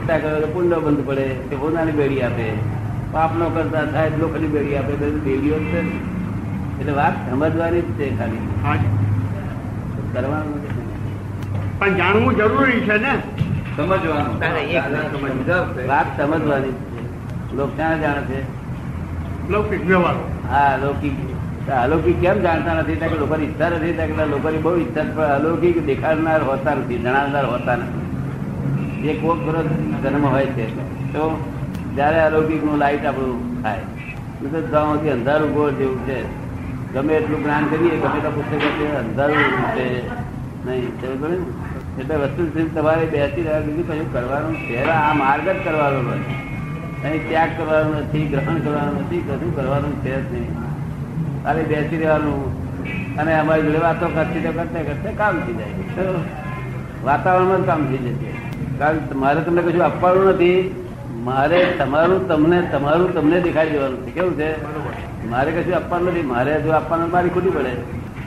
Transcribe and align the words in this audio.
ત્યાં 0.00 0.22
કરે 0.22 0.40
તો 0.40 0.48
પુણ્ય 0.48 0.76
બંધ 0.76 1.02
પડે 1.04 1.24
કે 1.48 1.54
પોતાની 1.56 1.92
બેડી 1.92 2.22
આપે. 2.22 2.46
પાપ 3.12 3.30
નો 3.34 3.46
કરતા 3.50 3.84
થાય 3.86 4.16
લોકોની 4.16 4.48
બેડી 4.48 4.76
આપે 4.76 4.92
તો 4.96 5.06
બેડીઓ 5.20 5.56
જ 5.60 5.66
છે 5.70 5.80
એટલે 6.78 6.92
વાત 6.92 7.14
સમજવાની 7.26 7.84
જ 7.88 7.96
છે 7.96 8.06
ખાલી. 8.16 8.44
કરવાનું 10.12 10.58
પણ 11.80 11.96
જાણવું 11.96 12.34
જરૂરી 12.34 12.80
છે 12.80 12.96
ને? 12.98 13.12
સમજવાનું. 13.76 14.36
વાત 15.86 16.08
સમજવાની. 16.18 16.74
જ 16.74 16.82
છે. 16.90 17.00
લોક 17.50 17.70
ક્યાં 17.76 18.00
જાણે 18.00 18.22
છે? 18.26 18.38
લૌકિક 19.48 19.82
વ્યવહાર. 19.82 20.16
હા 20.44 20.68
અલૌકિક. 20.74 21.16
અલૌકિક 21.76 22.16
કેમ 22.20 22.36
જાણતા 22.40 22.74
નથી? 22.74 22.96
ત્યાં 22.96 23.12
કે 23.12 23.18
લોકોની 23.18 23.46
ઈચ્છા 23.46 23.70
નથી 23.70 23.94
ત્યાં 23.94 24.16
કે 24.18 24.26
લોકોની 24.26 24.58
બહુ 24.58 24.72
ઈચ્છા 24.76 25.06
પણ 25.10 25.30
અલૌકિક 25.36 25.76
દેખાડનાર 25.86 26.42
હોતા 26.42 26.74
નથી 26.74 26.98
જણાવનાર 26.98 27.46
હોતા 27.46 27.76
નથી. 27.76 28.05
એ 29.04 29.12
કોક 29.14 29.38
ગ્રહ 29.44 29.62
જન્મ 30.02 30.24
હોય 30.26 30.46
છે, 30.46 30.66
તો 31.12 31.22
જયારે 31.96 32.18
અલૌકિકનું 32.20 32.78
લાઈટ 32.78 33.04
આપણું 33.04 33.62
થાય. 33.62 33.80
જ્યાં 34.42 35.12
અંધારું 35.12 35.54
ગોળ 35.54 35.70
જેવું 35.70 35.98
છે. 36.06 36.20
ગમે 36.94 37.14
એટલું 37.14 37.42
જ્ઞાન 37.44 37.64
કરીએ, 37.70 37.96
ગમે 37.96 38.20
તો 38.20 38.30
પુસ્તક 38.30 38.64
છે, 38.78 38.86
અંધારું 38.96 39.36
છે 39.76 39.86
નહીં. 40.66 40.86
પડી 41.22 41.40
એટલે 41.98 42.16
વસ્તુ 42.16 42.68
તમારે 42.74 43.04
બેસી 43.06 43.42
રહ્યા 43.42 43.60
બીજું 43.60 43.86
કયું 43.88 44.12
કરવાનું 44.12 44.54
છે 44.56 44.84
આ 44.84 45.12
માર્ગ 45.14 45.48
જ 45.48 45.58
કરવાનો 45.64 46.00
હોય. 46.08 46.20
અહીં 47.04 47.28
ત્યાગ 47.28 47.50
કરવાનો 47.58 47.90
નથી, 48.00 48.22
ગ્રહણ 48.26 48.58
કરવાનું 48.60 48.96
નથી, 49.00 49.20
કશું 49.20 49.56
કરવાનું 49.56 49.94
છે 50.02 50.14
જ 50.22 50.32
નહીં. 50.32 50.50
ખાલી 51.44 51.64
બેસી 51.64 51.96
રહેવાનું. 51.96 52.38
અને 53.16 53.32
અમારી 53.38 53.62
જોડે 53.62 53.78
વાતો 53.78 54.06
કરતી 54.14 54.40
તો 54.40 54.52
કરતા 54.52 54.82
કરતા 54.82 55.12
કામ 55.16 55.40
થઈ 55.40 55.54
જાય. 55.54 55.70
વાતાવરણમાં 57.04 57.62
જ 57.62 57.66
કામ 57.66 57.86
થઈ 57.86 57.96
જશે. 57.96 58.35
કારણ 58.78 58.98
મારે 59.14 59.40
તમને 59.40 59.62
કશું 59.62 59.84
આપવાનું 59.84 60.28
નથી. 60.28 60.82
મારે 61.24 61.60
તમારું 61.78 62.28
તમને 62.28 62.62
તમારું 62.72 63.14
તમને 63.14 63.40
દેખાડી 63.40 63.70
દેવાનું 63.70 64.06
છે. 64.06 64.10
કેવું 64.10 64.34
છે? 64.34 64.50
મારે 65.30 65.50
કશું 65.52 65.76
આપવાનું 65.76 66.08
નથી. 66.08 66.22
મારે 66.22 66.62
જો 66.62 66.70
આપવાનું 66.70 67.10
મારી 67.10 67.28
ખોટી 67.28 67.50
પડે. 67.50 67.72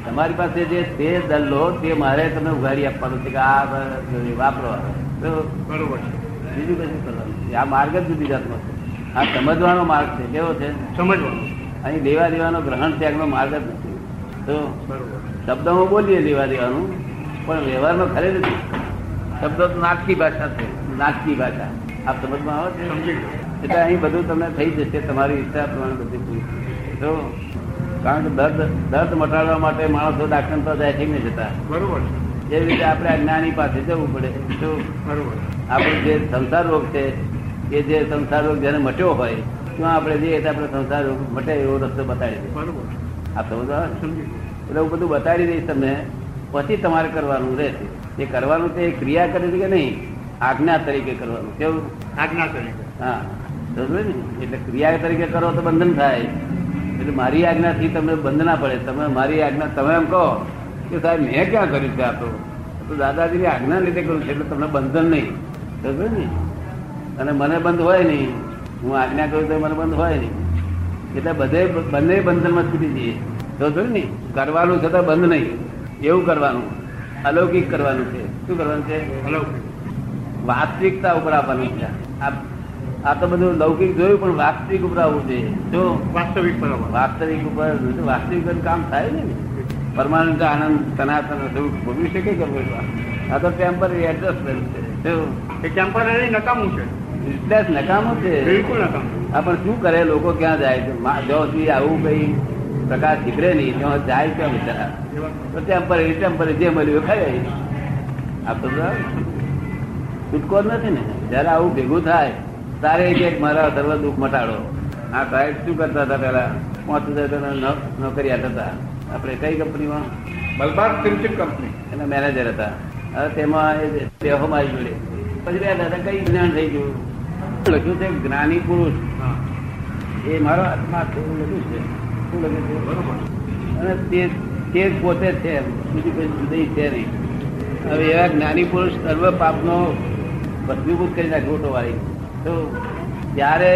તમારી 0.06 0.34
પાસે 0.34 0.64
જે 0.66 0.82
તે 0.98 1.22
દલ્લો 1.30 1.72
તે 1.82 1.94
મારે 1.94 2.30
તમને 2.30 2.50
ઉઘાડી 2.50 2.86
આપવાનું 2.86 3.24
છે 3.24 3.30
કે 3.30 3.38
આ 3.38 3.64
વાપરો. 4.38 4.72
બરોબર? 5.68 5.98
બીજું 6.56 6.78
કશું 6.78 7.06
કરવાનું. 7.06 7.58
આ 7.58 7.66
માર્ગ 7.66 7.98
જ 7.98 8.08
જુદી 8.08 8.26
જાતનો 8.26 8.58
છે. 8.58 9.14
આ 9.14 9.24
સમજવાનો 9.24 9.84
માર્ગ 9.84 10.08
છે. 10.08 10.26
કેવો 10.32 10.54
છે? 10.54 10.98
સમજવાનો 10.98 11.42
અહીં 11.86 12.04
લેવા 12.04 12.30
દેવાનો 12.30 12.62
ગ્રહણ 12.62 12.92
ત્યાગનો 12.92 13.26
માર્ગ 13.26 13.52
જ 13.52 13.56
નથી. 13.56 13.94
તો 14.46 14.56
શબ્દમાં 15.46 15.90
બોલીએ 15.90 16.20
લેવા 16.20 16.46
દેવાનું 16.46 16.86
પણ 17.46 17.60
વ્યવહારમાં 17.60 18.16
ખરે 18.16 18.32
નથી. 18.32 18.56
શબ્દો 19.42 19.66
તો 19.68 19.78
નાટકી 19.82 20.16
ભાષા 20.16 20.50
છે. 20.56 20.66
નાટકી 20.98 21.36
ભાષા. 21.36 21.70
આપ 22.08 22.18
સમજમાં 22.24 22.58
આવે 22.60 22.72
છે? 23.06 23.14
એટલે 23.64 23.80
અહીં 23.82 24.00
બધું 24.02 24.28
તમને 24.28 24.48
થઈ 24.58 24.72
જશે 24.78 25.00
તમારી 25.02 25.40
ઈચ્છા 25.44 25.68
પ્રમાણે 25.68 25.96
બધું 26.02 26.22
પૂરું 26.26 26.44
તો 27.02 27.12
કારણ 28.04 28.26
કે 28.26 28.32
દર્દ 28.40 28.60
દર્દ 28.92 29.12
મટાડવા 29.14 29.60
માટે 29.60 29.84
માણસો 29.88 30.28
ડાક્ટર 30.28 30.60
તો 30.68 30.76
જાય 30.82 30.94
કે 31.00 31.22
જતા? 31.26 31.52
બરોબર 31.70 32.02
એ 32.52 32.60
રીતે 32.60 32.84
આપણે 32.84 33.10
અજ્ઞાની 33.10 33.52
પાસે 33.52 33.80
જવું 33.82 34.14
પડે. 34.14 34.30
તો 34.62 34.70
બરોબર 35.08 35.36
આપણો 35.70 35.96
જે 36.06 36.14
સંસાર 36.32 36.66
રોગ 36.68 36.86
છે 36.92 37.04
એ 37.72 37.82
જે 37.82 37.98
સંસાર 38.12 38.44
રોગ 38.46 38.62
જેને 38.62 38.78
મટ્યો 38.78 39.14
હોય 39.14 39.42
ત્યાં 39.76 39.96
આપણે 39.96 40.16
જઈએ 40.18 40.40
તો 40.42 40.50
આપણે 40.50 40.70
સંસાર 40.76 41.04
રોગ 41.06 41.20
મટે 41.34 41.52
એવો 41.56 41.76
રસ્તો 41.78 42.04
બતાવી 42.04 42.40
દઈએ 42.44 42.54
બરોબર 42.54 42.86
આ 43.38 43.44
સમજો 43.44 43.74
આવે 43.74 43.88
એટલે 43.94 44.80
હું 44.80 44.90
બધું 44.90 45.10
બતાવી 45.10 45.46
દઈશ 45.46 45.68
તમને. 45.68 45.94
પછી 46.52 46.78
તમારે 46.78 47.10
કરવાનું 47.10 47.58
રહેશે. 47.58 48.24
એ 48.24 48.26
કરવાનું 48.26 48.76
તે 48.76 48.92
ક્રિયા 48.92 49.28
કરી 49.28 49.60
કે 49.60 49.68
નહીં? 49.68 50.08
આજ્ઞા 50.42 50.78
તરીકે 50.78 51.14
કરવાનું. 51.14 51.58
કેવું? 51.58 51.82
આજ્ઞા 52.20 52.46
તરીકે. 52.46 53.04
હા. 53.04 53.22
ને? 53.78 54.44
એટલે 54.44 54.58
ક્રિયા 54.58 54.98
તરીકે 54.98 55.26
કરો 55.26 55.52
તો 55.52 55.62
બંધન 55.62 55.94
થાય. 55.94 56.20
એટલે 57.00 57.12
મારી 57.12 57.46
આજ્ઞાથી 57.46 57.88
તમને 57.88 58.16
બંધ 58.16 58.42
ના 58.42 58.56
પડે. 58.56 58.78
તમે 58.78 59.08
મારી 59.08 59.42
આજ્ઞા 59.42 59.66
તમે 59.66 59.94
એમ 59.94 60.06
કહો 60.06 60.46
કે 60.90 61.00
સાહેબ 61.00 61.22
મેં 61.22 61.50
ક્યાં 61.50 61.72
કર્યું 61.72 61.98
છે 61.98 62.02
આ 62.02 62.12
તો? 62.12 62.40
તો 62.88 62.96
દાદાજીની 62.96 63.46
આજ્ઞા 63.46 63.80
લીધે 63.80 64.02
કર્યું 64.02 64.24
છે 64.24 64.32
એટલે 64.32 64.44
તમને 64.44 64.68
બંધન 64.68 65.06
નહીં. 65.06 65.36
સમજો 65.84 66.04
ને? 66.04 66.28
અને 67.22 67.32
મને 67.32 67.60
બંધ 67.60 67.82
હોય 67.82 68.04
નહીં. 68.04 68.30
હું 68.84 69.00
આજ્ઞા 69.00 69.28
કરું 69.28 69.50
તો 69.50 69.60
મને 69.60 69.76
બંધ 69.76 69.94
હોય 69.94 70.18
નહીં. 70.18 70.32
એટલે 71.16 71.32
બધે 71.32 71.66
બંને 71.66 72.20
બંધનમાં 72.20 72.64
છૂટી 72.64 72.90
જઈએ. 72.90 73.14
તો 73.60 73.88
ને? 73.88 74.08
કરવાનું 74.34 74.82
છતાં 74.84 75.06
બંધ 75.06 75.26
નહીં. 75.26 75.70
એવું 76.04 76.26
કરવાનું? 76.26 76.64
અલૌકિક 77.24 77.72
કરવાનું 77.72 78.06
છે. 78.06 78.48
શું 78.48 78.58
કરવાનું 78.58 78.88
છે? 78.88 79.24
વાસ્તવિકતા 80.46 81.14
ઉપર 81.14 81.32
આવવાનું 81.32 81.80
છે. 81.80 81.88
આ 83.04 83.14
તો 83.14 83.28
બધું 83.28 83.54
લૌકિક 83.54 83.98
જોયું 83.98 84.22
પણ 84.22 84.36
વાસ્તવિક 84.36 84.82
ઉપર 84.82 84.98
આવવું 84.98 85.28
છે. 85.28 85.54
જો 85.54 86.12
વાસ્તવિક 86.14 86.64
વાસ્તવિક 86.92 87.44
ઉપર 87.44 87.70
વાસ્તવિક 88.04 88.64
કામ 88.64 88.84
થાય 88.90 89.10
ને. 89.12 89.24
પરમાનંદ 89.96 90.42
આનંદ 90.42 90.98
સનાતન 90.98 91.58
એવું 91.58 91.86
ભોગવી 91.86 92.08
શકે 92.08 92.22
કે 92.22 92.46
ભોગવા? 92.46 93.36
આ 93.36 93.38
તો 93.38 93.50
ટેમ્પરરી 93.50 93.96
એડજસ્ટમેન્ટ 93.96 94.64
છે. 94.64 95.08
એ 95.64 95.70
ટેમ્પરરી 95.70 96.30
નકામું 96.30 96.80
છે. 96.80 96.84
રિપ્લેસ 97.32 97.66
નકામું 97.70 98.22
છે. 98.22 98.46
બિલકુલ 98.46 98.78
નકામું. 98.78 99.38
આ 99.38 99.42
પણ 99.42 99.56
શું 99.56 99.82
કરે? 99.82 100.04
લોકો 100.04 100.32
ક્યાં 100.32 100.60
જાય 100.60 100.82
છે? 100.82 101.00
જો 101.28 101.72
આવું 101.74 102.04
કઈ 102.04 102.34
પ્રકાશ 102.90 103.18
નીકળે 103.26 103.54
નહીં 103.54 103.78
ત્યાં 103.78 104.06
જાય 104.06 104.28
ક્યાં 104.28 104.52
બિચારા 104.52 104.90
તો 105.54 105.60
ટેમ્પરરી 105.60 106.14
ટેમ્પરરી 106.14 106.54
જે 106.54 106.70
મળ્યું 106.70 107.08
ખાઈ 107.08 107.46
આ 108.48 108.54
તો 108.54 108.70
છૂટકો 110.34 110.62
નથી 110.62 110.90
ને. 110.90 111.30
જયારે 111.30 111.48
આવું 111.48 111.76
ભેગું 111.76 112.04
થાય 112.04 112.32
તારે 112.82 113.10
એક 113.10 113.22
એક 113.22 113.42
મારા 113.42 113.70
સર્વ 113.70 113.96
દુઃખ 113.96 114.20
મટાડો. 114.20 114.76
આ 115.14 115.24
સાહેબ 115.24 115.54
શું 115.54 115.78
કરતા 115.78 116.02
હતા 116.02 116.18
પેલા 116.18 116.52
પાંચ 116.88 117.10
હજાર 117.10 117.28
જણા 117.28 117.50
ન- 117.50 118.04
નોકરિયાત 118.04 118.46
હતા. 118.46 118.64
આપણે 119.14 119.36
કઈ 119.36 119.56
કંપનીમાં? 119.56 120.02
મલબાર 120.58 120.92
સિલ્ક 120.92 121.42
કંપની 121.42 121.68
એના 121.68 122.06
મેનેજર 122.06 122.48
હતા. 122.48 122.70
હવે 123.16 123.30
તેમાં 123.30 123.76
એ 123.76 124.08
દેહો 124.22 124.48
મારી 124.48 124.68
જોડે. 124.68 124.94
પછી 125.46 125.58
બે 125.58 125.76
દાદા 125.76 125.98
કઈ 126.04 126.20
જ્ઞાન 126.20 126.52
થઈ 126.52 126.68
ગયું? 126.68 126.94
લખ્યું 127.70 128.00
છે 128.00 128.28
જ્ઞાની 128.28 128.60
પુરુષ. 128.60 128.94
એ 130.28 130.40
મારો 130.40 130.64
આત્મા 130.64 131.00
લખ્યું 131.00 131.62
છે. 131.62 132.09
શું 132.32 132.46
લખ્યું 132.46 132.86
છે? 132.90 133.14
અને 133.80 133.94
તે 134.12 134.22
તે 134.74 134.82
જ 134.90 135.02
પોતે 135.02 135.32
છે 135.44 135.54
બીજું 135.94 136.14
કોઈ 136.16 136.28
જુદી 136.36 136.66
છે 136.76 136.86
નહીં. 136.94 137.10
હવે 137.90 138.06
એવા 138.12 138.28
જ્ઞાની 138.28 138.64
પુરુષ 138.64 139.00
સર્વ 139.04 139.24
પાપનો 139.38 139.78
ભસ્મીભૂત 140.68 141.16
કરી 141.16 141.30
નાખે 141.30 141.50
ઓટો 141.56 141.70
વાળી 141.74 142.00
તો 142.44 142.54
ત્યારે 143.36 143.72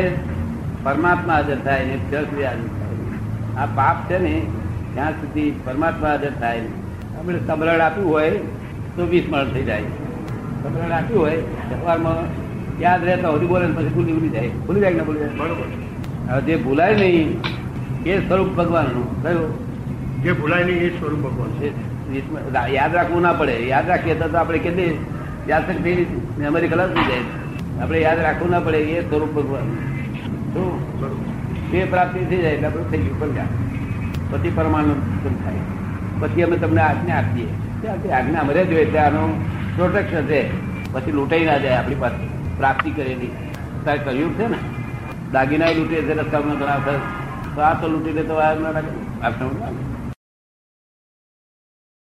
પરમાત્મા 0.83 1.33
હાજર 1.33 1.59
થાય 1.65 1.85
ને 1.85 1.95
ત્યાં 2.09 2.25
સુધી 2.25 2.43
હાજર 2.43 2.67
થાય. 2.77 2.97
આ 3.57 3.65
પાપ 3.79 3.97
છે 4.09 4.17
ને 4.25 4.35
ત્યાં 4.93 5.13
સુધી 5.21 5.49
પરમાત્મા 5.65 6.13
હાજર 6.13 6.33
થાય 6.39 6.61
આપણે 7.17 7.39
સમરણ 7.47 7.81
આપ્યું 7.87 8.09
હોય 8.09 8.31
તો 8.95 9.01
વીસ 9.05 9.25
મણ 9.31 9.51
થઈ 9.53 9.63
જાય. 9.63 9.89
સમરણ 10.63 10.91
આપ્યું 10.91 11.21
હોય 11.21 11.39
સવારમાં 11.69 12.17
યાદ 12.81 13.03
રહેતા 13.03 13.31
સુધી 13.31 13.51
બોલે 13.53 13.65
ને 13.67 13.73
પછી 13.73 13.93
ભૂલી 13.95 14.13
ભૂલી 14.13 14.29
જાય. 14.29 14.49
ભૂલી 14.67 14.81
જાય 14.81 14.95
ના 14.99 15.03
ભૂલી 15.03 15.19
જાય? 15.19 15.37
બરોબર. 15.41 15.67
હવે 16.29 16.41
જે 16.41 16.55
ભૂલાય 16.57 16.95
નહીં 16.95 17.29
એ 18.05 18.27
સ્વરૂપ 18.27 18.47
ભગવાનનું. 18.47 19.23
કયું? 19.23 19.73
જે 20.23 20.31
ભૂલાય 20.31 20.63
નહીં 20.63 20.77
એ 20.77 20.89
સ્વરૂપ 20.89 21.19
ભગવાન. 21.19 21.49
છે 21.49 21.93
યાદ 22.73 22.95
રાખવું 22.95 23.21
ના 23.21 23.33
પડે. 23.33 23.67
યાદ 23.67 23.89
રાખીએ 23.89 24.13
તો 24.13 24.37
આપણે 24.37 24.57
કેટલી 24.57 24.97
યાદશક્તિ 25.49 26.05
મેમરી 26.37 26.67
ખલાસ 26.67 26.89
થઈ 26.89 27.03
જાય. 27.03 27.81
આપણે 27.81 28.01
યાદ 28.01 28.19
રાખવું 28.19 28.51
ના 28.51 28.59
પડે 28.59 28.77
એ 28.77 29.09
સ્વરૂપ 29.09 29.29
ભગવાન. 29.29 29.61
શું? 30.53 31.71
તે 31.71 31.85
પ્રાપ્તિ 31.85 32.25
થઈ 32.25 32.41
જાય 32.41 32.51
એટલે 32.51 32.67
આપણે 32.67 32.83
થઈ 32.83 32.97
ગયું 32.97 33.19
કલ્યાણ. 33.19 33.47
પછી 34.31 34.51
પરમાણુ 34.55 34.93
થાય. 35.45 35.55
પછી 36.19 36.41
અમે 36.41 36.57
તમને 36.57 36.81
આજ્ઞા 36.81 37.17
આપીએ. 37.17 38.09
આજ્ઞા 38.11 38.39
અમારે 38.39 38.65
જોઈએ 38.65 38.81
એટલે 38.81 38.99
આનું 38.99 39.45
પ્રોટેક્શન 39.75 40.25
છે. 40.25 40.49
પછી 40.93 41.11
લૂંટાઈ 41.11 41.45
ના 41.45 41.57
જાય 41.57 41.75
આપણી 41.75 41.95
પાસે. 41.95 42.27
પ્રાપ્તિ 42.57 42.91
કરેલી. 42.91 43.31
તારે 43.85 43.97
કહ્યું 43.97 44.33
છે 44.33 44.47
ને? 44.47 44.57
દાગીના 45.31 45.65
લૂંટે 45.65 45.95
છે 45.95 46.13
રસ્તામાં 46.13 46.59
ઘણા 46.59 46.77
તો 47.55 47.61
આ 47.61 47.73
તો 47.73 47.87
લૂંટી 47.87 48.11
લે 48.11 48.23
તો 48.23 48.35
આ 48.35 48.53
ના 48.53 48.71
લાગે. 48.71 48.91
આ 49.23 49.29
સમજ? 49.29 49.92